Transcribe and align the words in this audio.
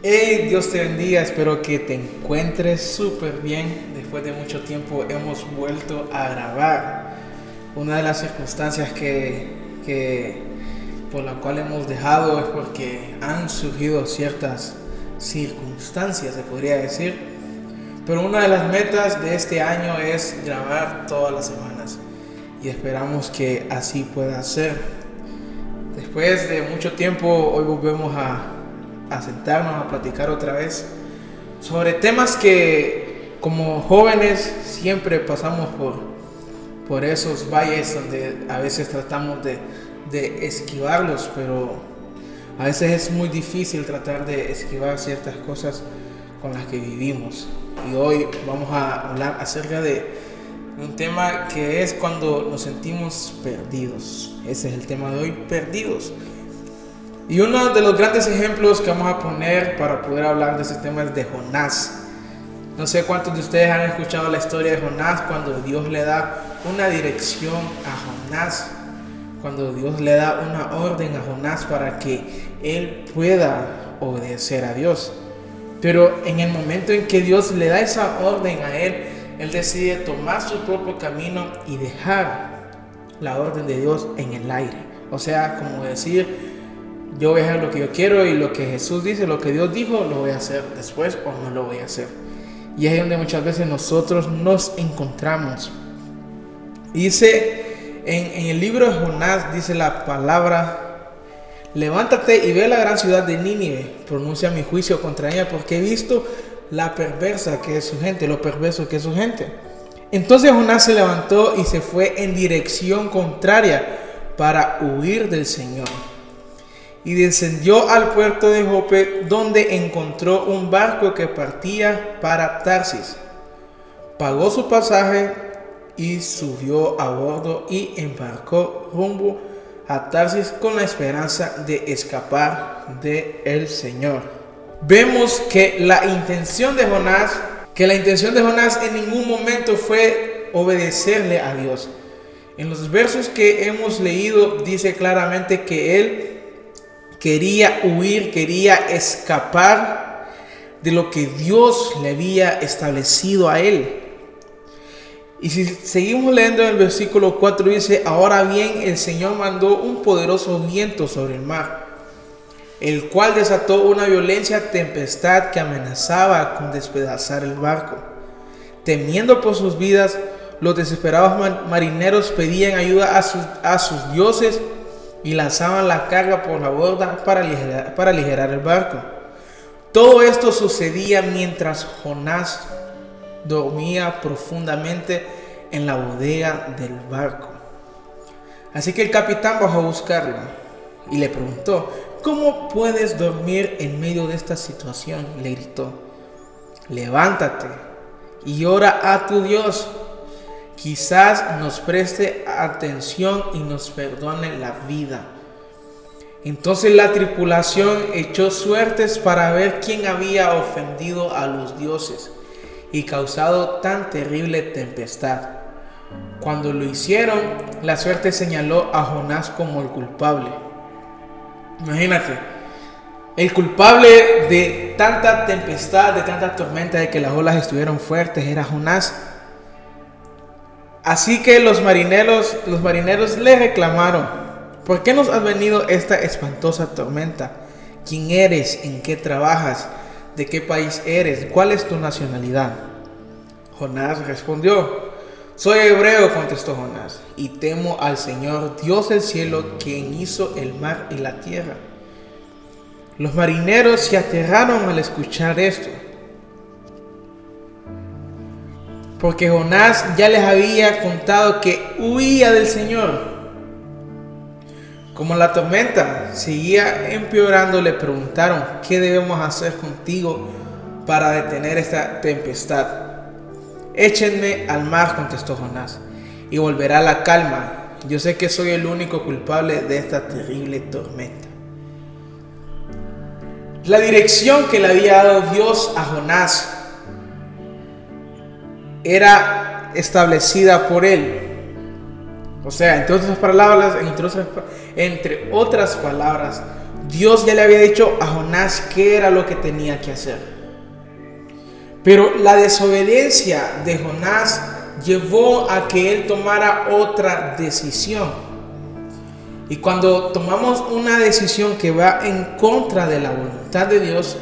Hey, 0.00 0.46
Dios 0.48 0.70
te 0.70 0.78
bendiga, 0.78 1.22
espero 1.22 1.60
que 1.60 1.80
te 1.80 1.94
encuentres 1.94 2.80
súper 2.80 3.40
bien. 3.42 3.94
Después 3.96 4.22
de 4.22 4.30
mucho 4.30 4.60
tiempo 4.60 5.04
hemos 5.08 5.44
vuelto 5.56 6.08
a 6.12 6.28
grabar. 6.28 7.16
Una 7.74 7.96
de 7.96 8.04
las 8.04 8.20
circunstancias 8.20 8.92
que, 8.92 9.48
que 9.84 10.40
por 11.10 11.24
la 11.24 11.40
cual 11.40 11.58
hemos 11.58 11.88
dejado 11.88 12.38
es 12.38 12.44
porque 12.44 13.16
han 13.20 13.48
surgido 13.48 14.06
ciertas 14.06 14.76
circunstancias, 15.18 16.36
se 16.36 16.42
podría 16.42 16.76
decir. 16.76 17.18
Pero 18.06 18.24
una 18.24 18.42
de 18.42 18.48
las 18.48 18.70
metas 18.70 19.20
de 19.20 19.34
este 19.34 19.60
año 19.60 19.98
es 19.98 20.36
grabar 20.44 21.08
todas 21.08 21.32
las 21.32 21.46
semanas 21.46 21.98
y 22.62 22.68
esperamos 22.68 23.30
que 23.30 23.66
así 23.68 24.04
pueda 24.04 24.44
ser. 24.44 24.80
Después 25.96 26.48
de 26.48 26.62
mucho 26.62 26.92
tiempo, 26.92 27.26
hoy 27.26 27.64
volvemos 27.64 28.14
a 28.16 28.57
a 29.10 29.22
sentarnos 29.22 29.74
a 29.74 29.88
platicar 29.88 30.30
otra 30.30 30.52
vez 30.52 30.86
sobre 31.60 31.94
temas 31.94 32.36
que 32.36 33.36
como 33.40 33.80
jóvenes 33.82 34.52
siempre 34.64 35.20
pasamos 35.20 35.68
por, 35.76 35.94
por 36.86 37.04
esos 37.04 37.48
valles 37.50 37.94
donde 37.94 38.46
a 38.48 38.58
veces 38.58 38.88
tratamos 38.88 39.44
de, 39.44 39.58
de 40.10 40.46
esquivarlos, 40.46 41.30
pero 41.34 41.76
a 42.58 42.64
veces 42.64 42.90
es 42.90 43.10
muy 43.12 43.28
difícil 43.28 43.84
tratar 43.84 44.26
de 44.26 44.50
esquivar 44.50 44.98
ciertas 44.98 45.36
cosas 45.36 45.82
con 46.42 46.52
las 46.52 46.64
que 46.66 46.78
vivimos. 46.78 47.46
Y 47.90 47.94
hoy 47.94 48.26
vamos 48.46 48.68
a 48.72 49.10
hablar 49.10 49.38
acerca 49.40 49.80
de 49.80 50.28
un 50.78 50.96
tema 50.96 51.48
que 51.48 51.82
es 51.82 51.92
cuando 51.94 52.48
nos 52.50 52.62
sentimos 52.62 53.34
perdidos. 53.42 54.36
Ese 54.46 54.68
es 54.68 54.74
el 54.74 54.86
tema 54.86 55.10
de 55.10 55.18
hoy, 55.18 55.32
perdidos. 55.48 56.12
Y 57.28 57.40
uno 57.40 57.74
de 57.74 57.82
los 57.82 57.98
grandes 57.98 58.26
ejemplos 58.26 58.80
que 58.80 58.88
vamos 58.88 59.12
a 59.12 59.18
poner 59.18 59.76
para 59.76 60.00
poder 60.00 60.24
hablar 60.24 60.56
de 60.56 60.62
ese 60.62 60.76
tema 60.76 61.02
es 61.02 61.14
de 61.14 61.24
Jonás. 61.24 62.04
No 62.78 62.86
sé 62.86 63.04
cuántos 63.04 63.34
de 63.34 63.40
ustedes 63.40 63.70
han 63.70 63.82
escuchado 63.82 64.30
la 64.30 64.38
historia 64.38 64.72
de 64.72 64.78
Jonás 64.78 65.20
cuando 65.22 65.60
Dios 65.60 65.86
le 65.88 66.04
da 66.04 66.42
una 66.64 66.88
dirección 66.88 67.56
a 67.84 68.30
Jonás, 68.30 68.70
cuando 69.42 69.74
Dios 69.74 70.00
le 70.00 70.12
da 70.12 70.40
una 70.48 70.74
orden 70.74 71.14
a 71.16 71.20
Jonás 71.20 71.64
para 71.64 71.98
que 71.98 72.48
él 72.62 73.04
pueda 73.14 73.96
obedecer 74.00 74.64
a 74.64 74.72
Dios. 74.72 75.12
Pero 75.82 76.22
en 76.24 76.40
el 76.40 76.50
momento 76.50 76.92
en 76.92 77.06
que 77.06 77.20
Dios 77.20 77.52
le 77.52 77.68
da 77.68 77.80
esa 77.80 78.20
orden 78.20 78.62
a 78.62 78.74
él, 78.74 79.04
él 79.38 79.50
decide 79.52 79.96
tomar 79.96 80.40
su 80.40 80.60
propio 80.60 80.96
camino 80.96 81.46
y 81.66 81.76
dejar 81.76 82.70
la 83.20 83.38
orden 83.38 83.66
de 83.66 83.78
Dios 83.80 84.08
en 84.16 84.32
el 84.32 84.50
aire. 84.50 84.78
O 85.10 85.18
sea, 85.18 85.58
como 85.58 85.84
decir, 85.84 86.47
yo 87.16 87.30
voy 87.30 87.40
a 87.40 87.44
hacer 87.44 87.62
lo 87.62 87.70
que 87.70 87.80
yo 87.80 87.90
quiero 87.90 88.24
y 88.24 88.34
lo 88.34 88.52
que 88.52 88.66
Jesús 88.66 89.02
dice, 89.02 89.26
lo 89.26 89.38
que 89.40 89.52
Dios 89.52 89.72
dijo, 89.72 90.06
lo 90.08 90.20
voy 90.20 90.30
a 90.30 90.36
hacer 90.36 90.62
después 90.76 91.18
o 91.24 91.32
no 91.42 91.50
lo 91.50 91.64
voy 91.64 91.78
a 91.78 91.86
hacer. 91.86 92.06
Y 92.76 92.86
es 92.86 92.98
donde 92.98 93.16
muchas 93.16 93.44
veces 93.44 93.66
nosotros 93.66 94.28
nos 94.28 94.72
encontramos. 94.76 95.70
Dice 96.92 98.02
en, 98.04 98.46
el 98.46 98.60
libro 98.60 98.88
de 98.88 99.00
Jonás, 99.00 99.52
dice 99.52 99.74
la 99.74 100.04
palabra, 100.04 101.12
levántate 101.74 102.46
y 102.46 102.52
ve 102.52 102.68
la 102.68 102.78
gran 102.78 102.98
ciudad 102.98 103.24
de 103.24 103.36
Nínive, 103.36 103.96
pronuncia 104.06 104.50
mi 104.50 104.62
juicio 104.62 105.02
contra 105.02 105.30
ella 105.30 105.48
porque 105.48 105.78
he 105.78 105.80
visto 105.80 106.24
la 106.70 106.94
perversa 106.94 107.60
que 107.60 107.78
es 107.78 107.84
su 107.84 107.98
gente, 108.00 108.28
lo 108.28 108.40
perverso 108.40 108.88
que 108.88 108.96
es 108.96 109.02
su 109.02 109.14
gente. 109.14 109.46
Entonces 110.12 110.52
Jonás 110.52 110.84
se 110.84 110.94
levantó 110.94 111.54
y 111.58 111.64
se 111.64 111.80
fue 111.80 112.22
en 112.22 112.34
dirección 112.34 113.08
contraria 113.08 113.98
para 114.36 114.78
huir 114.80 115.28
del 115.28 115.44
Señor 115.44 115.88
y 117.08 117.14
descendió 117.14 117.88
al 117.88 118.10
puerto 118.10 118.50
de 118.50 118.64
Jope, 118.64 119.22
donde 119.26 119.76
encontró 119.76 120.44
un 120.44 120.70
barco 120.70 121.14
que 121.14 121.26
partía 121.26 122.18
para 122.20 122.62
Tarsis. 122.62 123.16
Pagó 124.18 124.50
su 124.50 124.68
pasaje 124.68 125.32
y 125.96 126.20
subió 126.20 127.00
a 127.00 127.08
bordo 127.08 127.66
y 127.70 127.94
embarcó 127.96 128.90
rumbo 128.92 129.40
a 129.88 130.10
Tarsis 130.10 130.48
con 130.60 130.76
la 130.76 130.82
esperanza 130.82 131.64
de 131.66 131.84
escapar 131.86 133.00
de 133.00 133.40
el 133.46 133.68
Señor. 133.68 134.20
Vemos 134.82 135.40
que 135.48 135.78
la 135.80 136.04
intención 136.04 136.76
de 136.76 136.84
Jonás, 136.84 137.32
que 137.74 137.86
la 137.86 137.94
intención 137.94 138.34
de 138.34 138.42
Jonás 138.42 138.80
en 138.82 138.92
ningún 138.92 139.26
momento 139.26 139.76
fue 139.76 140.50
obedecerle 140.52 141.40
a 141.40 141.54
Dios. 141.54 141.88
En 142.58 142.68
los 142.68 142.90
versos 142.90 143.30
que 143.30 143.66
hemos 143.66 143.98
leído 143.98 144.58
dice 144.58 144.92
claramente 144.92 145.62
que 145.62 146.00
él 146.00 146.27
quería 147.18 147.80
huir, 147.84 148.30
quería 148.30 148.76
escapar 148.76 150.28
de 150.82 150.92
lo 150.92 151.10
que 151.10 151.26
Dios 151.26 151.94
le 152.02 152.10
había 152.10 152.60
establecido 152.60 153.48
a 153.48 153.60
él. 153.60 154.02
Y 155.40 155.50
si 155.50 155.66
seguimos 155.66 156.34
leyendo 156.34 156.62
en 156.62 156.70
el 156.70 156.76
versículo 156.76 157.38
4 157.38 157.68
dice, 157.68 158.02
ahora 158.04 158.42
bien 158.42 158.82
el 158.82 158.98
Señor 158.98 159.36
mandó 159.36 159.78
un 159.78 160.02
poderoso 160.02 160.58
viento 160.60 161.06
sobre 161.06 161.36
el 161.36 161.42
mar, 161.42 161.86
el 162.80 163.08
cual 163.08 163.34
desató 163.34 163.82
una 163.82 164.06
violencia 164.06 164.70
tempestad 164.70 165.50
que 165.50 165.60
amenazaba 165.60 166.56
con 166.56 166.72
despedazar 166.72 167.44
el 167.44 167.54
barco. 167.54 167.96
Temiendo 168.84 169.40
por 169.40 169.54
sus 169.54 169.78
vidas, 169.78 170.18
los 170.60 170.74
desesperados 170.74 171.38
marineros 171.68 172.32
pedían 172.32 172.76
ayuda 172.78 173.16
a 173.16 173.22
sus, 173.22 173.42
a 173.62 173.78
sus 173.78 174.12
dioses 174.12 174.60
y 175.24 175.34
lanzaban 175.34 175.88
la 175.88 176.08
carga 176.08 176.42
por 176.42 176.60
la 176.60 176.68
borda 176.68 177.24
para 177.24 177.40
aligerar, 177.40 177.94
para 177.94 178.10
el 178.10 178.60
barco. 178.60 178.98
Todo 179.92 180.22
esto 180.22 180.52
sucedía 180.52 181.22
mientras 181.22 181.84
Jonás 182.02 182.68
dormía 183.44 184.20
profundamente 184.20 185.26
en 185.70 185.86
la 185.86 185.96
bodega 185.96 186.74
del 186.78 186.98
barco. 187.10 187.48
Así 188.74 188.92
que 188.92 189.02
el 189.02 189.10
capitán 189.10 189.58
bajó 189.60 189.78
a 189.78 189.82
buscarlo 189.82 190.36
y 191.10 191.16
le 191.16 191.28
preguntó, 191.28 191.90
¿cómo 192.22 192.68
puedes 192.68 193.18
dormir 193.18 193.76
en 193.80 194.00
medio 194.00 194.26
de 194.26 194.34
esta 194.34 194.56
situación? 194.56 195.26
Le 195.42 195.52
gritó, 195.52 195.92
levántate 196.88 197.66
y 198.44 198.64
ora 198.66 199.00
a 199.02 199.26
tu 199.26 199.42
Dios 199.42 199.88
quizás 200.80 201.58
nos 201.58 201.80
preste 201.80 202.44
atención 202.46 203.44
y 203.54 203.58
nos 203.58 203.90
perdone 203.90 204.58
la 204.58 204.72
vida. 204.86 205.22
Entonces 206.44 206.94
la 206.94 207.12
tripulación 207.12 207.98
echó 208.14 208.50
suertes 208.50 209.18
para 209.18 209.52
ver 209.52 209.80
quién 209.80 210.06
había 210.06 210.54
ofendido 210.54 211.34
a 211.34 211.46
los 211.46 211.78
dioses 211.78 212.30
y 212.92 213.02
causado 213.02 213.80
tan 213.80 214.10
terrible 214.10 214.62
tempestad. 214.62 215.40
Cuando 216.40 216.72
lo 216.72 216.84
hicieron, 216.84 217.38
la 217.82 217.96
suerte 217.96 218.30
señaló 218.30 218.90
a 218.94 219.04
Jonás 219.04 219.50
como 219.50 219.82
el 219.82 219.88
culpable. 219.88 220.48
Imagínate, 221.84 222.38
el 223.36 223.52
culpable 223.52 224.08
de 224.48 224.94
tanta 224.96 225.44
tempestad, 225.44 226.14
de 226.14 226.22
tanta 226.22 226.56
tormenta, 226.56 226.98
de 226.98 227.10
que 227.10 227.20
las 227.20 227.32
olas 227.32 227.56
estuvieron 227.56 227.98
fuertes, 227.98 228.46
era 228.46 228.64
Jonás. 228.64 229.27
Así 231.08 231.40
que 231.40 231.58
los 231.58 231.80
marineros, 231.80 232.54
los 232.66 232.82
marineros 232.82 233.38
le 233.38 233.56
reclamaron, 233.56 234.28
¿por 234.84 235.02
qué 235.02 235.14
nos 235.14 235.30
ha 235.30 235.38
venido 235.38 235.88
esta 235.88 236.16
espantosa 236.16 236.94
tormenta? 236.94 237.52
¿Quién 238.06 238.30
eres? 238.30 238.80
¿En 238.84 239.00
qué 239.00 239.16
trabajas? 239.16 239.88
¿De 240.36 240.44
qué 240.44 240.60
país 240.60 241.00
eres? 241.06 241.46
¿Cuál 241.50 241.72
es 241.72 241.88
tu 241.88 241.96
nacionalidad? 241.96 242.74
Jonás 243.78 244.26
respondió, 244.26 245.14
soy 245.56 245.78
hebreo, 245.78 246.34
contestó 246.34 246.74
Jonás, 246.74 247.20
y 247.38 247.48
temo 247.58 247.96
al 248.00 248.18
Señor, 248.18 248.76
Dios 248.82 249.08
del 249.08 249.22
cielo, 249.22 249.78
quien 249.82 250.12
hizo 250.12 250.56
el 250.58 250.74
mar 250.74 251.08
y 251.10 251.14
la 251.14 251.40
tierra. 251.40 251.76
Los 253.16 253.34
marineros 253.34 254.02
se 254.02 254.18
aterraron 254.18 254.90
al 254.90 254.98
escuchar 254.98 255.58
esto 255.58 255.88
porque 259.18 259.48
Jonás 259.48 260.16
ya 260.16 260.28
les 260.28 260.42
había 260.42 261.00
contado 261.02 261.60
que 261.60 261.96
huía 261.98 262.52
del 262.52 262.66
Señor. 262.66 263.38
Como 265.14 265.34
la 265.34 265.52
tormenta 265.52 266.30
seguía 266.32 267.10
empeorando, 267.10 267.82
le 267.82 267.92
preguntaron, 267.92 268.62
¿qué 268.86 269.00
debemos 269.00 269.40
hacer 269.40 269.74
contigo 269.74 270.48
para 271.06 271.30
detener 271.30 271.76
esta 271.78 272.20
tempestad? 272.20 272.86
Échenme 273.94 274.66
al 274.68 274.84
mar, 274.84 275.16
contestó 275.16 275.56
Jonás, 275.56 275.98
y 276.50 276.58
volverá 276.58 277.00
la 277.00 277.24
calma. 277.24 277.72
Yo 278.08 278.20
sé 278.20 278.36
que 278.36 278.48
soy 278.48 278.70
el 278.70 278.86
único 278.86 279.24
culpable 279.24 279.80
de 279.80 279.98
esta 279.98 280.28
terrible 280.28 280.78
tormenta. 280.78 281.48
La 283.86 283.98
dirección 283.98 284.68
que 284.68 284.78
le 284.78 284.86
había 284.86 285.24
dado 285.24 285.40
Dios 285.52 285.94
a 285.96 286.04
Jonás 286.04 286.77
era 289.08 289.90
establecida 289.94 290.86
por 290.88 291.04
él. 291.04 291.40
O 292.64 292.70
sea, 292.70 292.96
entre 292.96 293.16
otras 293.16 293.38
palabras, 293.38 293.96
entre 294.96 295.48
otras, 295.52 295.96
palabras, 295.96 296.62
Dios 297.08 297.46
ya 297.46 297.54
le 297.54 297.62
había 297.62 297.80
dicho 297.80 298.16
a 298.20 298.26
Jonás 298.26 298.88
qué 298.94 299.16
era 299.16 299.30
lo 299.30 299.46
que 299.46 299.54
tenía 299.54 300.00
que 300.00 300.12
hacer. 300.12 300.38
Pero 302.04 302.36
la 302.36 302.56
desobediencia 302.56 303.82
de 303.84 303.98
Jonás 303.98 304.62
llevó 305.04 305.70
a 305.70 305.88
que 305.88 306.12
él 306.12 306.26
tomara 306.26 306.88
otra 306.90 307.56
decisión. 307.58 308.30
Y 309.70 309.76
cuando 309.76 310.32
tomamos 310.32 310.82
una 310.90 311.18
decisión 311.18 311.76
que 311.76 311.90
va 311.90 312.20
en 312.24 312.56
contra 312.58 313.06
de 313.06 313.20
la 313.20 313.30
voluntad 313.30 313.86
de 313.86 314.00
Dios, 314.00 314.36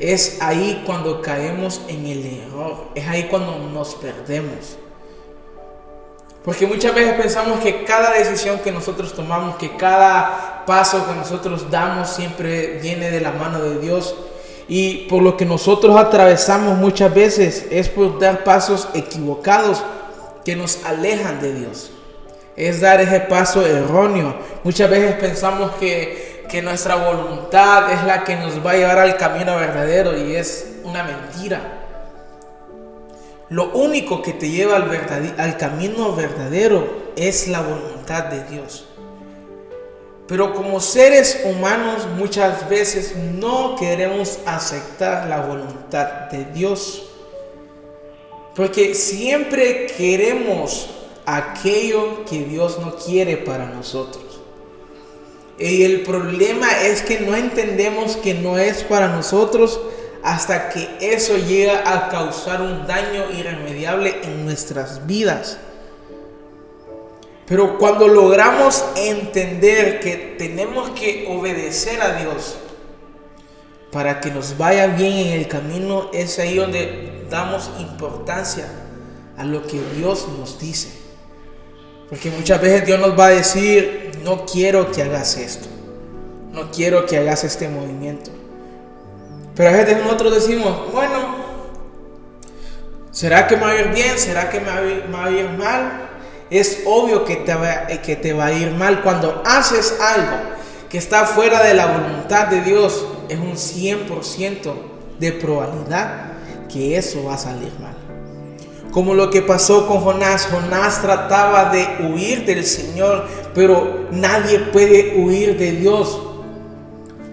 es 0.00 0.38
ahí 0.40 0.82
cuando 0.86 1.20
caemos 1.20 1.82
en 1.88 2.06
el 2.06 2.24
error, 2.26 2.88
es 2.94 3.06
ahí 3.06 3.24
cuando 3.24 3.58
nos 3.58 3.94
perdemos. 3.94 4.78
Porque 6.44 6.66
muchas 6.66 6.94
veces 6.94 7.14
pensamos 7.14 7.60
que 7.60 7.84
cada 7.84 8.14
decisión 8.14 8.60
que 8.60 8.72
nosotros 8.72 9.12
tomamos, 9.14 9.56
que 9.56 9.76
cada 9.76 10.64
paso 10.64 11.06
que 11.06 11.14
nosotros 11.14 11.70
damos 11.70 12.08
siempre 12.08 12.78
viene 12.80 13.10
de 13.10 13.20
la 13.20 13.32
mano 13.32 13.60
de 13.60 13.78
Dios. 13.78 14.14
Y 14.66 15.08
por 15.08 15.22
lo 15.22 15.36
que 15.36 15.44
nosotros 15.44 15.96
atravesamos 15.96 16.78
muchas 16.78 17.12
veces 17.12 17.66
es 17.70 17.88
por 17.88 18.18
dar 18.18 18.44
pasos 18.44 18.88
equivocados 18.94 19.82
que 20.44 20.56
nos 20.56 20.82
alejan 20.84 21.40
de 21.42 21.52
Dios. 21.52 21.90
Es 22.56 22.80
dar 22.80 23.00
ese 23.00 23.20
paso 23.20 23.66
erróneo. 23.66 24.34
Muchas 24.64 24.88
veces 24.88 25.16
pensamos 25.16 25.72
que, 25.72 26.19
que 26.50 26.60
nuestra 26.62 26.96
voluntad 26.96 27.92
es 27.92 28.04
la 28.04 28.24
que 28.24 28.36
nos 28.36 28.64
va 28.64 28.72
a 28.72 28.76
llevar 28.76 28.98
al 28.98 29.16
camino 29.16 29.56
verdadero 29.56 30.18
y 30.18 30.34
es 30.34 30.80
una 30.82 31.04
mentira. 31.04 31.60
Lo 33.48 33.70
único 33.70 34.20
que 34.20 34.32
te 34.32 34.50
lleva 34.50 34.76
al, 34.76 35.34
al 35.38 35.56
camino 35.56 36.14
verdadero 36.14 37.12
es 37.16 37.48
la 37.48 37.60
voluntad 37.60 38.24
de 38.24 38.44
Dios. 38.44 38.86
Pero 40.26 40.54
como 40.54 40.80
seres 40.80 41.42
humanos 41.44 42.06
muchas 42.16 42.68
veces 42.68 43.16
no 43.16 43.74
queremos 43.76 44.38
aceptar 44.46 45.28
la 45.28 45.40
voluntad 45.40 46.30
de 46.30 46.44
Dios. 46.46 47.06
Porque 48.54 48.94
siempre 48.94 49.86
queremos 49.86 50.90
aquello 51.26 52.24
que 52.24 52.44
Dios 52.44 52.78
no 52.78 52.94
quiere 52.96 53.36
para 53.38 53.66
nosotros. 53.66 54.29
Y 55.60 55.84
el 55.84 56.00
problema 56.00 56.68
es 56.80 57.02
que 57.02 57.20
no 57.20 57.36
entendemos 57.36 58.16
que 58.16 58.32
no 58.32 58.56
es 58.56 58.82
para 58.82 59.08
nosotros 59.08 59.78
hasta 60.22 60.70
que 60.70 60.88
eso 61.00 61.36
llega 61.36 61.82
a 61.84 62.08
causar 62.08 62.62
un 62.62 62.86
daño 62.86 63.30
irremediable 63.30 64.20
en 64.22 64.46
nuestras 64.46 65.06
vidas. 65.06 65.58
Pero 67.46 67.78
cuando 67.78 68.08
logramos 68.08 68.82
entender 68.96 70.00
que 70.00 70.36
tenemos 70.38 70.90
que 70.90 71.26
obedecer 71.28 72.00
a 72.00 72.14
Dios 72.22 72.56
para 73.92 74.20
que 74.20 74.30
nos 74.30 74.56
vaya 74.56 74.86
bien 74.86 75.18
en 75.18 75.32
el 75.40 75.48
camino, 75.48 76.10
es 76.14 76.38
ahí 76.38 76.54
donde 76.54 77.26
damos 77.28 77.70
importancia 77.78 78.66
a 79.36 79.44
lo 79.44 79.66
que 79.66 79.80
Dios 79.96 80.26
nos 80.38 80.58
dice. 80.58 80.99
Porque 82.10 82.30
muchas 82.32 82.60
veces 82.60 82.84
Dios 82.84 82.98
nos 82.98 83.18
va 83.18 83.26
a 83.26 83.30
decir, 83.30 84.10
no 84.24 84.44
quiero 84.44 84.90
que 84.90 85.02
hagas 85.02 85.36
esto, 85.36 85.68
no 86.52 86.70
quiero 86.72 87.06
que 87.06 87.16
hagas 87.16 87.44
este 87.44 87.68
movimiento. 87.68 88.32
Pero 89.54 89.70
a 89.70 89.72
veces 89.72 89.98
nosotros 90.02 90.34
decimos, 90.34 90.92
bueno, 90.92 91.36
¿será 93.12 93.46
que 93.46 93.56
me 93.56 93.62
va 93.62 93.70
a 93.70 93.80
ir 93.80 93.88
bien? 93.90 94.18
¿Será 94.18 94.50
que 94.50 94.58
me 94.58 94.66
va 94.66 95.24
a 95.24 95.30
ir 95.30 95.50
mal? 95.50 96.08
Es 96.50 96.82
obvio 96.84 97.24
que 97.24 97.36
te, 97.36 97.54
va, 97.54 97.86
que 97.86 98.16
te 98.16 98.32
va 98.32 98.46
a 98.46 98.52
ir 98.52 98.72
mal 98.72 99.02
cuando 99.02 99.40
haces 99.46 99.96
algo 100.00 100.36
que 100.88 100.98
está 100.98 101.24
fuera 101.24 101.62
de 101.62 101.74
la 101.74 101.86
voluntad 101.86 102.48
de 102.48 102.62
Dios. 102.62 103.06
Es 103.28 103.38
un 103.38 103.54
100% 103.54 104.72
de 105.20 105.32
probabilidad 105.32 106.32
que 106.68 106.96
eso 106.96 107.24
va 107.24 107.34
a 107.34 107.38
salir 107.38 107.72
mal. 107.80 108.09
Como 108.92 109.14
lo 109.14 109.30
que 109.30 109.42
pasó 109.42 109.86
con 109.86 110.00
Jonás. 110.00 110.48
Jonás 110.50 111.00
trataba 111.00 111.70
de 111.70 112.06
huir 112.06 112.44
del 112.44 112.64
Señor, 112.64 113.26
pero 113.54 114.08
nadie 114.10 114.58
puede 114.58 115.16
huir 115.16 115.56
de 115.56 115.72
Dios. 115.72 116.20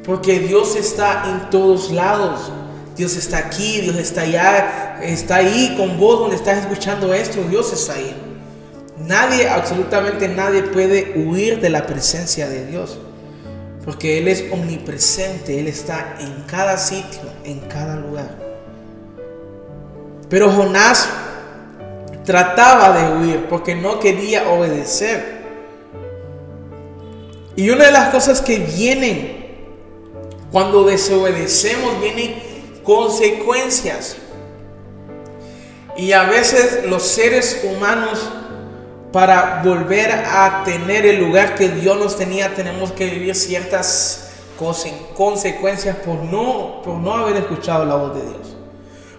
Porque 0.05 0.39
Dios 0.39 0.75
está 0.75 1.25
en 1.29 1.49
todos 1.49 1.91
lados. 1.91 2.51
Dios 2.95 3.15
está 3.15 3.37
aquí, 3.37 3.81
Dios 3.81 3.95
está 3.97 4.21
allá, 4.21 4.99
está 5.03 5.35
ahí 5.35 5.75
con 5.77 5.99
vos 5.99 6.19
donde 6.19 6.35
estás 6.35 6.57
escuchando 6.59 7.13
esto. 7.13 7.43
Dios 7.43 7.71
está 7.71 7.93
ahí. 7.93 8.15
Nadie, 8.97 9.47
absolutamente 9.47 10.27
nadie 10.27 10.63
puede 10.63 11.13
huir 11.15 11.61
de 11.61 11.69
la 11.69 11.85
presencia 11.85 12.49
de 12.49 12.65
Dios. 12.65 12.97
Porque 13.85 14.17
Él 14.17 14.27
es 14.27 14.45
omnipresente, 14.51 15.59
Él 15.59 15.67
está 15.67 16.17
en 16.19 16.43
cada 16.47 16.77
sitio, 16.77 17.21
en 17.43 17.59
cada 17.61 17.95
lugar. 17.95 18.35
Pero 20.29 20.51
Jonás 20.51 21.07
trataba 22.27 22.91
de 22.91 23.17
huir 23.17 23.45
porque 23.49 23.73
no 23.73 23.99
quería 24.01 24.49
obedecer. 24.49 25.37
Y 27.55 27.69
una 27.69 27.85
de 27.85 27.91
las 27.93 28.09
cosas 28.09 28.41
que 28.41 28.59
vienen 28.59 29.47
cuando 30.51 30.83
desobedecemos 30.83 31.99
vienen 32.01 32.35
consecuencias. 32.83 34.17
Y 35.95 36.11
a 36.11 36.23
veces 36.23 36.85
los 36.85 37.01
seres 37.01 37.61
humanos, 37.63 38.29
para 39.13 39.61
volver 39.63 40.11
a 40.11 40.63
tener 40.65 41.05
el 41.05 41.19
lugar 41.19 41.55
que 41.55 41.69
Dios 41.69 41.97
nos 41.97 42.17
tenía, 42.17 42.53
tenemos 42.53 42.91
que 42.91 43.05
vivir 43.05 43.35
ciertas 43.35 44.31
consecuencias 45.15 45.95
por 45.95 46.17
no, 46.17 46.81
por 46.83 46.95
no 46.95 47.13
haber 47.13 47.37
escuchado 47.37 47.85
la 47.85 47.95
voz 47.95 48.15
de 48.15 48.21
Dios. 48.21 48.57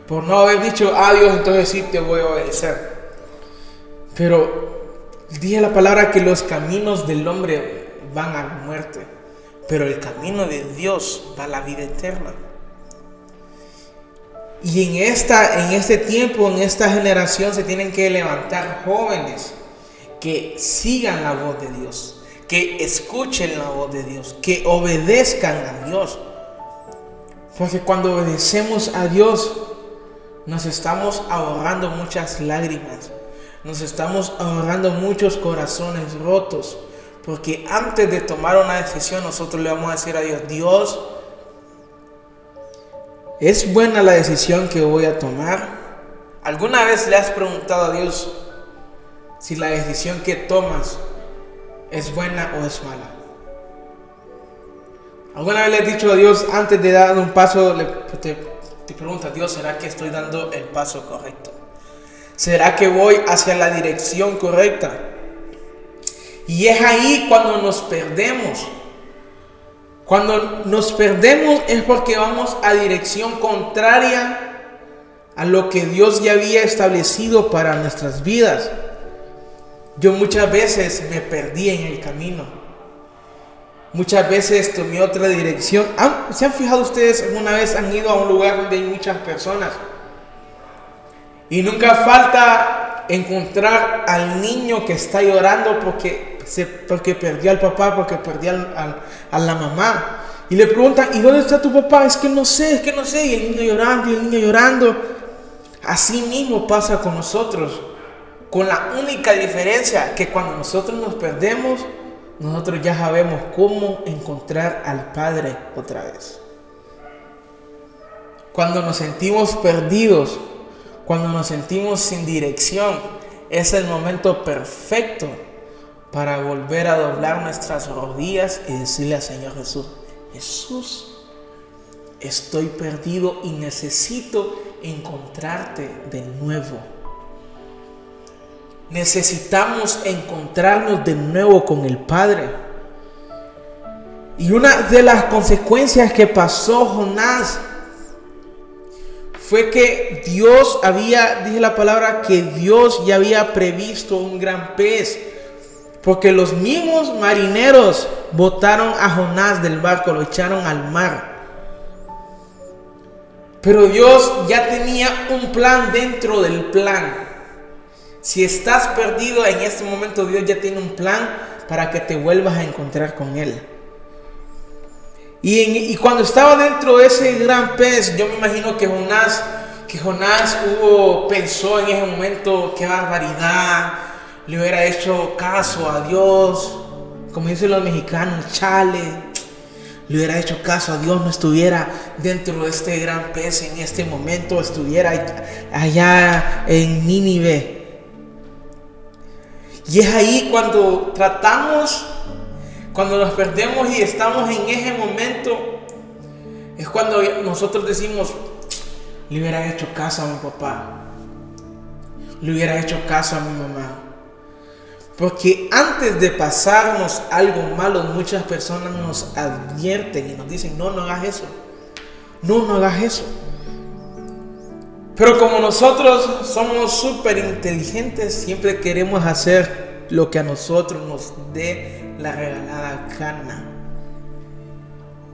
Por 0.06 0.24
no 0.24 0.40
haber 0.40 0.60
dicho, 0.62 0.92
ah, 0.94 1.14
Dios, 1.14 1.38
entonces 1.38 1.68
sí 1.70 1.82
te 1.90 2.00
voy 2.00 2.20
a 2.20 2.26
obedecer. 2.26 2.87
Pero 4.18 4.82
dije 5.40 5.60
la 5.62 5.72
palabra 5.72 6.10
que 6.10 6.20
los 6.20 6.42
caminos 6.42 7.06
del 7.06 7.26
hombre 7.26 7.88
van 8.12 8.36
a 8.36 8.42
la 8.42 8.54
muerte 8.66 9.18
pero 9.68 9.84
el 9.84 10.00
camino 10.00 10.46
de 10.46 10.64
Dios 10.74 11.34
va 11.38 11.44
a 11.44 11.48
la 11.48 11.60
vida 11.60 11.82
eterna. 11.82 12.32
Y 14.64 14.82
en, 14.82 15.12
esta, 15.12 15.66
en 15.66 15.74
este 15.74 15.98
tiempo, 15.98 16.48
en 16.48 16.58
esta 16.62 16.90
generación, 16.90 17.54
se 17.54 17.62
tienen 17.62 17.92
que 17.92 18.10
levantar 18.10 18.82
jóvenes 18.84 19.52
que 20.20 20.56
sigan 20.58 21.22
la 21.22 21.34
voz 21.34 21.60
de 21.60 21.68
Dios, 21.80 22.22
que 22.48 22.82
escuchen 22.82 23.56
la 23.58 23.68
voz 23.68 23.92
de 23.92 24.02
Dios, 24.02 24.34
que 24.42 24.64
obedezcan 24.66 25.54
a 25.54 25.86
Dios. 25.86 26.18
Porque 27.56 27.80
cuando 27.80 28.16
obedecemos 28.16 28.94
a 28.94 29.06
Dios, 29.06 29.52
nos 30.46 30.64
estamos 30.64 31.22
ahorrando 31.28 31.90
muchas 31.90 32.40
lágrimas, 32.40 33.12
nos 33.64 33.80
estamos 33.80 34.32
ahorrando 34.38 34.90
muchos 34.90 35.36
corazones 35.36 36.14
rotos, 36.20 36.78
porque 37.24 37.66
antes 37.70 38.10
de 38.10 38.20
tomar 38.20 38.56
una 38.56 38.80
decisión, 38.80 39.22
nosotros 39.22 39.62
le 39.62 39.70
vamos 39.70 39.88
a 39.88 39.92
decir 39.92 40.16
a 40.16 40.20
Dios, 40.20 40.42
Dios, 40.48 41.00
¿es 43.40 43.72
buena 43.72 44.02
la 44.02 44.12
decisión 44.12 44.68
que 44.68 44.80
voy 44.80 45.04
a 45.04 45.18
tomar? 45.18 45.78
¿Alguna 46.42 46.84
vez 46.84 47.08
le 47.08 47.16
has 47.16 47.30
preguntado 47.30 47.86
a 47.86 47.92
Dios 47.92 48.32
si 49.40 49.56
la 49.56 49.66
decisión 49.66 50.20
que 50.20 50.34
tomas 50.34 50.98
es 51.90 52.14
buena 52.14 52.54
o 52.60 52.64
es 52.64 52.82
mala? 52.84 53.10
¿Alguna 55.34 55.62
vez 55.62 55.70
le 55.70 55.78
has 55.78 55.86
dicho 55.86 56.12
a 56.12 56.16
Dios 56.16 56.46
antes 56.52 56.80
de 56.80 56.92
dar 56.92 57.16
un 57.18 57.30
paso, 57.30 57.76
te, 58.20 58.34
te 58.34 59.30
Dios, 59.34 59.52
¿será 59.52 59.76
que 59.78 59.86
estoy 59.86 60.10
dando 60.10 60.50
el 60.52 60.64
paso 60.64 61.06
correcto? 61.06 61.57
¿Será 62.38 62.76
que 62.76 62.86
voy 62.86 63.16
hacia 63.26 63.56
la 63.56 63.68
dirección 63.70 64.36
correcta? 64.36 64.92
Y 66.46 66.68
es 66.68 66.80
ahí 66.80 67.26
cuando 67.28 67.60
nos 67.60 67.82
perdemos. 67.82 68.64
Cuando 70.04 70.62
nos 70.64 70.92
perdemos 70.92 71.60
es 71.66 71.82
porque 71.82 72.16
vamos 72.16 72.56
a 72.62 72.74
dirección 72.74 73.40
contraria 73.40 74.38
a 75.34 75.44
lo 75.46 75.68
que 75.68 75.84
Dios 75.84 76.22
ya 76.22 76.32
había 76.32 76.62
establecido 76.62 77.50
para 77.50 77.74
nuestras 77.74 78.22
vidas. 78.22 78.70
Yo 79.96 80.12
muchas 80.12 80.50
veces 80.52 81.08
me 81.10 81.20
perdí 81.20 81.70
en 81.70 81.88
el 81.88 81.98
camino. 81.98 82.44
Muchas 83.92 84.30
veces 84.30 84.74
tomé 84.74 85.02
otra 85.02 85.26
dirección. 85.26 85.86
¿Se 86.30 86.44
han 86.44 86.52
fijado 86.52 86.82
ustedes 86.82 87.20
alguna 87.20 87.50
vez 87.56 87.74
han 87.74 87.92
ido 87.92 88.10
a 88.10 88.14
un 88.14 88.28
lugar 88.28 88.58
donde 88.58 88.76
hay 88.76 88.84
muchas 88.84 89.16
personas? 89.18 89.70
Y 91.50 91.62
nunca 91.62 91.94
falta 91.94 93.06
encontrar 93.08 94.04
al 94.06 94.40
niño 94.40 94.84
que 94.84 94.92
está 94.94 95.22
llorando 95.22 95.80
porque 95.80 96.38
porque 96.88 97.14
perdió 97.14 97.50
al 97.50 97.60
papá, 97.60 97.94
porque 97.94 98.16
perdió 98.16 98.52
a 99.30 99.38
la 99.38 99.54
mamá. 99.54 100.24
Y 100.50 100.56
le 100.56 100.66
preguntan, 100.66 101.10
¿y 101.12 101.20
dónde 101.20 101.40
está 101.40 101.60
tu 101.60 101.72
papá? 101.72 102.06
Es 102.06 102.16
que 102.16 102.28
no 102.28 102.44
sé, 102.44 102.76
es 102.76 102.80
que 102.80 102.92
no 102.92 103.04
sé. 103.04 103.26
Y 103.26 103.34
el 103.34 103.50
niño 103.50 103.74
llorando, 103.74 104.10
y 104.10 104.14
el 104.14 104.30
niño 104.30 104.46
llorando. 104.46 104.96
Así 105.84 106.22
mismo 106.22 106.66
pasa 106.66 107.00
con 107.00 107.14
nosotros. 107.14 107.80
Con 108.50 108.66
la 108.66 108.94
única 108.98 109.32
diferencia 109.32 110.14
que 110.14 110.28
cuando 110.28 110.56
nosotros 110.56 110.98
nos 110.98 111.14
perdemos, 111.14 111.80
nosotros 112.38 112.80
ya 112.82 112.96
sabemos 112.96 113.42
cómo 113.54 114.00
encontrar 114.06 114.82
al 114.86 115.12
Padre 115.12 115.54
otra 115.76 116.04
vez. 116.04 116.40
Cuando 118.52 118.80
nos 118.80 118.96
sentimos 118.96 119.54
perdidos, 119.56 120.38
cuando 121.08 121.28
nos 121.28 121.46
sentimos 121.46 122.00
sin 122.00 122.26
dirección, 122.26 122.98
es 123.48 123.72
el 123.72 123.86
momento 123.86 124.44
perfecto 124.44 125.26
para 126.12 126.42
volver 126.42 126.86
a 126.86 126.98
doblar 126.98 127.40
nuestras 127.40 127.88
rodillas 127.88 128.60
y 128.68 128.74
decirle 128.74 129.14
al 129.14 129.22
Señor 129.22 129.54
Jesús, 129.54 129.86
Jesús, 130.34 131.24
estoy 132.20 132.66
perdido 132.66 133.40
y 133.42 133.52
necesito 133.52 134.60
encontrarte 134.82 135.88
de 136.10 136.20
nuevo. 136.42 136.76
Necesitamos 138.90 140.00
encontrarnos 140.04 141.06
de 141.06 141.14
nuevo 141.14 141.64
con 141.64 141.86
el 141.86 141.96
Padre. 141.96 142.50
Y 144.36 144.52
una 144.52 144.82
de 144.82 145.02
las 145.02 145.24
consecuencias 145.24 146.12
que 146.12 146.26
pasó 146.26 146.84
Jonás 146.84 147.60
fue 149.48 149.70
que 149.70 150.22
Dios 150.26 150.78
había, 150.82 151.42
dije 151.46 151.58
la 151.58 151.74
palabra, 151.74 152.20
que 152.20 152.42
Dios 152.42 153.06
ya 153.06 153.14
había 153.14 153.54
previsto 153.54 154.16
un 154.18 154.38
gran 154.38 154.76
pez. 154.76 155.18
Porque 156.02 156.32
los 156.32 156.52
mismos 156.52 157.14
marineros 157.14 158.08
botaron 158.32 158.92
a 158.98 159.08
Jonás 159.08 159.62
del 159.62 159.80
barco, 159.80 160.12
lo 160.12 160.20
echaron 160.20 160.66
al 160.66 160.90
mar. 160.90 161.38
Pero 163.62 163.86
Dios 163.86 164.46
ya 164.48 164.68
tenía 164.68 165.08
un 165.30 165.50
plan 165.50 165.92
dentro 165.92 166.42
del 166.42 166.66
plan. 166.66 167.14
Si 168.20 168.44
estás 168.44 168.88
perdido 168.88 169.46
en 169.46 169.62
este 169.62 169.82
momento, 169.84 170.26
Dios 170.26 170.44
ya 170.44 170.60
tiene 170.60 170.76
un 170.76 170.90
plan 170.90 171.26
para 171.68 171.90
que 171.90 172.00
te 172.00 172.16
vuelvas 172.16 172.58
a 172.58 172.64
encontrar 172.64 173.14
con 173.14 173.38
Él. 173.38 173.58
Y, 175.40 175.96
cuando 175.96 176.24
estaba 176.24 176.56
dentro 176.56 176.98
de 176.98 177.06
ese 177.06 177.38
gran 177.38 177.76
pez, 177.76 178.16
yo 178.16 178.26
me 178.26 178.34
imagino 178.34 178.76
que 178.76 178.88
Jonás, 178.88 179.42
que 179.86 179.98
Jonás 179.98 180.58
hubo, 180.66 181.28
pensó 181.28 181.78
en 181.78 181.88
ese 181.88 182.06
momento, 182.06 182.74
qué 182.76 182.86
barbaridad, 182.86 183.92
le 184.48 184.58
hubiera 184.58 184.84
hecho 184.84 185.36
caso 185.36 185.88
a 185.88 186.00
Dios, 186.08 186.76
como 187.32 187.48
dicen 187.48 187.70
los 187.70 187.84
mexicanos, 187.84 188.52
chale, 188.52 189.28
le 190.08 190.16
hubiera 190.16 190.38
hecho 190.38 190.60
caso 190.62 190.94
a 190.94 190.98
Dios, 190.98 191.20
no 191.20 191.30
estuviera 191.30 191.88
dentro 192.16 192.64
de 192.64 192.70
este 192.70 192.98
gran 192.98 193.32
pez 193.32 193.62
en 193.62 193.78
este 193.78 194.04
momento, 194.04 194.60
estuviera 194.60 195.12
allá 195.72 196.64
en 196.66 197.06
Nínive. 197.06 198.00
Y 199.86 200.00
es 200.00 200.14
ahí 200.14 200.48
cuando 200.50 201.12
tratamos, 201.14 202.06
cuando 202.92 203.18
nos 203.18 203.32
perdemos 203.32 203.90
y 203.90 204.02
estamos 204.02 204.48
en 204.50 204.68
ese 204.68 204.92
momento, 204.92 205.80
es 206.76 206.88
cuando 206.88 207.22
nosotros 207.42 207.86
decimos, 207.86 208.32
le 209.30 209.40
hubiera 209.40 209.66
hecho 209.66 209.86
caso 209.94 210.22
a 210.22 210.26
mi 210.26 210.38
papá, 210.38 211.00
le 212.40 212.52
hubiera 212.52 212.78
hecho 212.80 212.96
caso 213.06 213.36
a 213.36 213.40
mi 213.40 213.58
mamá. 213.58 214.04
Porque 215.16 215.68
antes 215.72 216.20
de 216.20 216.30
pasarnos 216.30 217.22
algo 217.32 217.74
malo, 217.76 218.04
muchas 218.04 218.44
personas 218.44 218.92
nos 218.92 219.36
advierten 219.36 220.30
y 220.30 220.34
nos 220.34 220.48
dicen, 220.48 220.78
no, 220.78 220.90
no 220.90 221.02
hagas 221.02 221.24
eso. 221.24 221.44
No, 222.42 222.64
no 222.66 222.76
hagas 222.76 223.02
eso. 223.02 223.24
Pero 225.16 225.36
como 225.36 225.58
nosotros 225.58 226.46
somos 226.46 226.92
súper 226.92 227.38
inteligentes, 227.38 228.32
siempre 228.32 228.78
queremos 228.78 229.24
hacer 229.26 229.87
lo 230.10 230.30
que 230.30 230.38
a 230.38 230.42
nosotros 230.42 231.06
nos 231.06 231.32
dé 231.52 232.14
la 232.18 232.32
regalada 232.32 233.08
gana. 233.18 233.64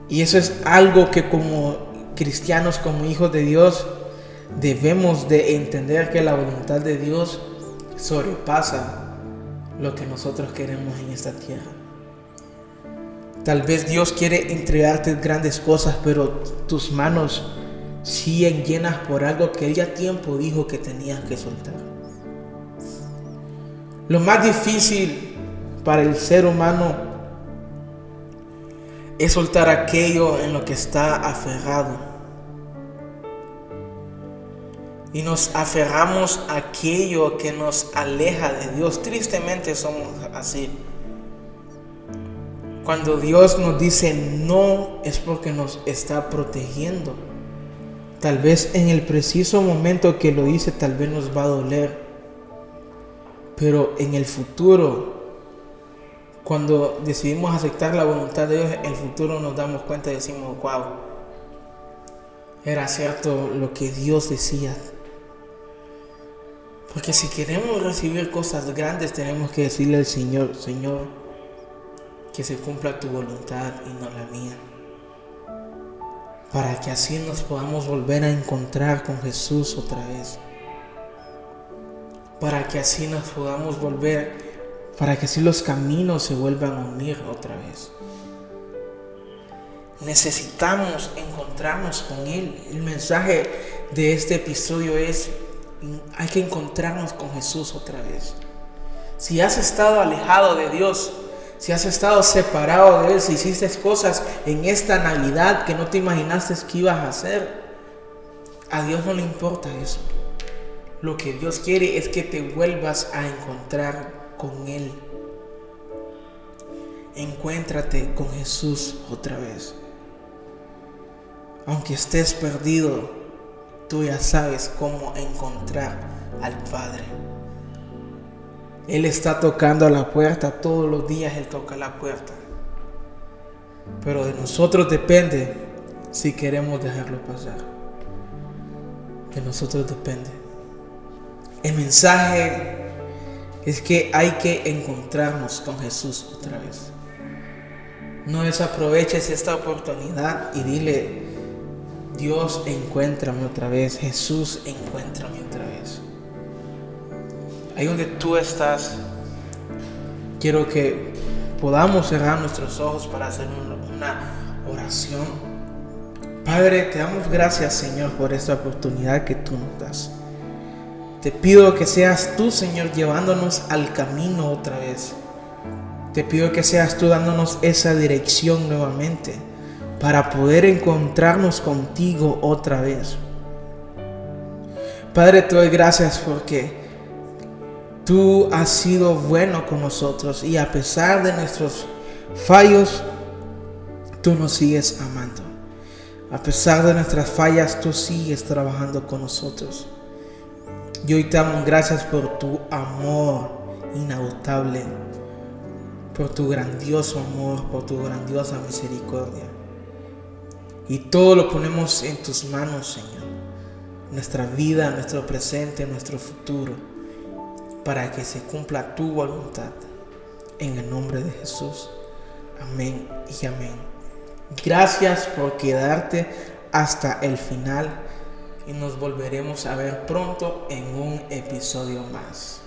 Y 0.09 0.21
eso 0.21 0.37
es 0.37 0.61
algo 0.65 1.09
que 1.09 1.29
como 1.29 1.77
cristianos, 2.15 2.77
como 2.77 3.05
hijos 3.05 3.31
de 3.31 3.41
Dios, 3.41 3.85
debemos 4.59 5.27
de 5.27 5.55
entender 5.55 6.09
que 6.09 6.21
la 6.21 6.35
voluntad 6.35 6.81
de 6.81 6.97
Dios 6.97 7.41
sobrepasa 7.97 9.17
lo 9.79 9.95
que 9.95 10.05
nosotros 10.05 10.51
queremos 10.53 10.97
en 10.99 11.11
esta 11.11 11.31
tierra. 11.31 11.71
Tal 13.43 13.61
vez 13.61 13.87
Dios 13.87 14.11
quiere 14.11 14.51
entregarte 14.53 15.15
grandes 15.15 15.59
cosas, 15.59 15.97
pero 16.03 16.29
tus 16.67 16.91
manos 16.91 17.51
siguen 18.03 18.63
llenas 18.63 18.97
por 19.07 19.23
algo 19.23 19.51
que 19.51 19.67
Él 19.67 19.73
ya 19.73 19.93
tiempo 19.93 20.37
dijo 20.37 20.67
que 20.67 20.77
tenías 20.77 21.19
que 21.21 21.37
soltar. 21.37 21.94
Lo 24.07 24.19
más 24.19 24.43
difícil 24.43 25.35
para 25.83 26.03
el 26.03 26.15
ser 26.15 26.45
humano 26.45 26.95
es 29.17 29.33
soltar 29.33 29.67
aquello 29.69 30.39
en 30.39 30.53
lo 30.53 30.63
que 30.63 30.73
está 30.73 31.15
aferrado. 31.15 31.97
Y 35.11 35.21
nos 35.21 35.55
aferramos 35.55 36.41
a 36.49 36.57
aquello 36.57 37.37
que 37.37 37.53
nos 37.53 37.91
aleja 37.95 38.51
de 38.51 38.75
Dios. 38.75 39.01
Tristemente 39.01 39.73
somos 39.73 40.09
así. 40.33 40.69
Cuando 42.83 43.17
Dios 43.17 43.57
nos 43.57 43.79
dice 43.79 44.13
no 44.13 45.01
es 45.03 45.17
porque 45.17 45.51
nos 45.51 45.79
está 45.87 46.29
protegiendo. 46.29 47.15
Tal 48.19 48.37
vez 48.37 48.75
en 48.75 48.89
el 48.89 49.01
preciso 49.01 49.61
momento 49.61 50.19
que 50.19 50.31
lo 50.31 50.43
dice, 50.43 50.71
tal 50.71 50.93
vez 50.93 51.09
nos 51.09 51.35
va 51.35 51.43
a 51.43 51.47
doler. 51.47 52.04
Pero 53.55 53.95
en 53.97 54.13
el 54.13 54.25
futuro, 54.25 55.13
cuando 56.43 56.99
decidimos 57.03 57.55
aceptar 57.55 57.95
la 57.95 58.03
voluntad 58.03 58.47
de 58.47 58.57
Dios, 58.57 58.71
en 58.73 58.85
el 58.85 58.95
futuro 58.95 59.39
nos 59.39 59.55
damos 59.55 59.83
cuenta 59.83 60.11
y 60.11 60.15
decimos, 60.15 60.57
wow, 60.61 60.83
era 62.65 62.87
cierto 62.87 63.49
lo 63.53 63.73
que 63.73 63.91
Dios 63.91 64.29
decía. 64.29 64.75
Porque 66.93 67.13
si 67.13 67.27
queremos 67.27 67.83
recibir 67.83 68.31
cosas 68.31 68.73
grandes, 68.73 69.13
tenemos 69.13 69.51
que 69.51 69.63
decirle 69.63 69.97
al 69.97 70.05
Señor, 70.05 70.55
Señor, 70.55 71.01
que 72.33 72.43
se 72.43 72.57
cumpla 72.57 72.99
tu 72.99 73.07
voluntad 73.07 73.73
y 73.85 73.93
no 74.01 74.09
la 74.09 74.25
mía 74.31 74.57
para 76.55 76.79
que 76.79 76.89
así 76.89 77.19
nos 77.19 77.41
podamos 77.41 77.85
volver 77.85 78.23
a 78.23 78.29
encontrar 78.29 79.03
con 79.03 79.21
Jesús 79.21 79.77
otra 79.77 80.07
vez. 80.07 80.39
Para 82.39 82.67
que 82.67 82.79
así 82.79 83.07
nos 83.07 83.29
podamos 83.29 83.79
volver, 83.79 84.45
para 84.97 85.17
que 85.17 85.25
así 85.25 85.41
los 85.41 85.61
caminos 85.61 86.23
se 86.23 86.35
vuelvan 86.35 86.73
a 86.73 86.85
unir 86.85 87.21
otra 87.29 87.55
vez. 87.55 87.91
Necesitamos 90.01 91.11
encontrarnos 91.15 92.01
con 92.03 92.27
Él. 92.27 92.61
El 92.69 92.83
mensaje 92.83 93.49
de 93.91 94.13
este 94.13 94.35
episodio 94.35 94.97
es, 94.97 95.29
hay 96.17 96.27
que 96.27 96.41
encontrarnos 96.41 97.13
con 97.13 97.31
Jesús 97.31 97.73
otra 97.73 98.01
vez. 98.01 98.35
Si 99.17 99.39
has 99.39 99.57
estado 99.57 100.01
alejado 100.01 100.55
de 100.55 100.69
Dios, 100.69 101.13
si 101.57 101.71
has 101.71 101.85
estado 101.85 102.21
separado 102.21 103.03
de 103.03 103.13
Él, 103.13 103.21
si 103.21 103.33
hiciste 103.33 103.69
cosas 103.79 104.21
en 104.45 104.65
esta 104.65 104.99
Navidad 104.99 105.65
que 105.65 105.73
no 105.73 105.87
te 105.87 105.97
imaginaste 105.97 106.53
que 106.69 106.79
ibas 106.79 106.97
a 106.97 107.09
hacer, 107.09 107.63
a 108.69 108.83
Dios 108.83 109.05
no 109.05 109.13
le 109.13 109.21
importa 109.21 109.69
eso. 109.81 109.99
Lo 111.01 111.17
que 111.17 111.33
Dios 111.33 111.59
quiere 111.59 111.97
es 111.97 112.09
que 112.09 112.23
te 112.23 112.41
vuelvas 112.41 113.11
a 113.13 113.27
encontrar 113.27 114.35
con 114.37 114.67
Él. 114.67 114.91
Encuéntrate 117.15 118.13
con 118.13 118.29
Jesús 118.31 118.97
otra 119.11 119.37
vez. 119.37 119.75
Aunque 121.65 121.93
estés 121.93 122.33
perdido, 122.33 123.09
tú 123.89 124.03
ya 124.03 124.19
sabes 124.19 124.71
cómo 124.79 125.13
encontrar 125.15 125.97
al 126.41 126.57
Padre. 126.65 127.03
Él 128.87 129.05
está 129.05 129.39
tocando 129.39 129.89
la 129.89 130.11
puerta, 130.11 130.61
todos 130.61 130.89
los 130.89 131.07
días 131.07 131.35
Él 131.37 131.47
toca 131.47 131.75
la 131.75 131.97
puerta. 131.99 132.33
Pero 134.03 134.25
de 134.25 134.33
nosotros 134.33 134.89
depende 134.89 135.53
si 136.11 136.33
queremos 136.33 136.83
dejarlo 136.83 137.19
pasar. 137.23 137.57
De 139.33 139.41
nosotros 139.41 139.87
depende. 139.87 140.44
El 141.65 141.73
mensaje 141.73 142.77
es 143.65 143.81
que 143.81 144.11
hay 144.13 144.31
que 144.41 144.69
encontrarnos 144.69 145.61
con 145.61 145.79
Jesús 145.79 146.37
otra 146.37 146.59
vez. 146.59 146.91
No 148.27 148.43
desaproveches 148.43 149.29
esta 149.29 149.55
oportunidad 149.55 150.53
y 150.53 150.63
dile, 150.63 151.23
Dios, 152.17 152.63
encuéntrame 152.65 153.45
otra 153.45 153.67
vez. 153.69 153.97
Jesús, 153.97 154.61
encuéntrame 154.65 155.41
otra 155.41 155.65
vez 155.65 156.01
ahí 157.75 157.87
donde 157.87 158.05
tú 158.05 158.37
estás, 158.37 158.95
quiero 160.39 160.67
que 160.67 161.13
podamos 161.59 162.07
cerrar 162.07 162.39
nuestros 162.39 162.79
ojos 162.79 163.07
para 163.07 163.27
hacer 163.27 163.47
una 163.93 164.63
oración. 164.69 165.25
Padre, 166.45 166.83
te 166.83 166.99
damos 166.99 167.29
gracias, 167.29 167.73
Señor, 167.73 168.11
por 168.11 168.31
esta 168.33 168.53
oportunidad 168.53 169.23
que 169.25 169.35
tú 169.35 169.53
nos 169.53 169.79
das. 169.79 170.11
Te 171.25 171.31
pido 171.31 171.73
que 171.73 171.87
seas 171.87 172.35
tú, 172.37 172.51
Señor, 172.51 172.91
llevándonos 172.91 173.63
al 173.69 173.93
camino 173.93 174.51
otra 174.51 174.77
vez. 174.77 175.13
Te 176.13 176.23
pido 176.23 176.51
que 176.51 176.61
seas 176.61 176.99
tú 176.99 177.07
dándonos 177.07 177.57
esa 177.63 177.95
dirección 177.95 178.69
nuevamente 178.69 179.33
para 179.99 180.29
poder 180.29 180.65
encontrarnos 180.65 181.61
contigo 181.61 182.37
otra 182.43 182.79
vez. 182.79 183.17
Padre, 185.15 185.41
te 185.41 185.55
doy 185.55 185.69
gracias 185.69 186.19
porque 186.19 186.77
tú 188.05 188.47
has 188.51 188.69
sido 188.69 189.15
bueno 189.15 189.65
con 189.65 189.81
nosotros 189.81 190.43
y 190.43 190.57
a 190.57 190.71
pesar 190.71 191.23
de 191.23 191.33
nuestros 191.33 191.87
fallos, 192.35 193.01
tú 194.21 194.35
nos 194.35 194.53
sigues 194.53 195.01
amando. 195.01 195.41
A 196.31 196.37
pesar 196.37 196.85
de 196.85 196.93
nuestras 196.93 197.27
fallas, 197.27 197.81
tú 197.81 197.93
sigues 197.93 198.43
trabajando 198.43 199.07
con 199.07 199.21
nosotros. 199.21 199.87
Y 201.07 201.13
hoy 201.13 201.25
te 201.25 201.37
damos 201.37 201.65
gracias 201.65 202.03
por 202.03 202.39
tu 202.39 202.59
amor 202.71 203.51
inagotable, 203.93 204.83
por 206.15 206.29
tu 206.29 206.49
grandioso 206.49 207.19
amor, 207.19 207.65
por 207.65 207.85
tu 207.85 208.01
grandiosa 208.03 208.57
misericordia. 208.65 209.43
Y 210.87 210.97
todo 210.97 211.35
lo 211.35 211.49
ponemos 211.49 212.01
en 212.01 212.17
tus 212.23 212.45
manos, 212.45 212.93
Señor. 212.93 213.25
Nuestra 214.11 214.47
vida, 214.47 214.89
nuestro 214.89 215.27
presente, 215.27 215.85
nuestro 215.85 216.17
futuro, 216.17 216.73
para 217.83 218.09
que 218.11 218.23
se 218.23 218.39
cumpla 218.39 218.95
tu 218.95 219.11
voluntad. 219.11 219.71
En 220.57 220.77
el 220.77 220.89
nombre 220.89 221.23
de 221.23 221.31
Jesús. 221.31 221.89
Amén 222.61 223.07
y 223.41 223.45
amén. 223.45 223.75
Gracias 224.63 225.27
por 225.27 225.57
quedarte 225.57 226.27
hasta 226.71 227.19
el 227.21 227.37
final 227.37 227.89
y 228.67 228.73
nos 228.73 228.99
volveremos 228.99 229.65
a 229.65 229.75
ver 229.75 230.05
pronto 230.05 230.67
en 230.69 230.83
un 230.95 231.21
episodio 231.29 232.03
más. 232.11 232.64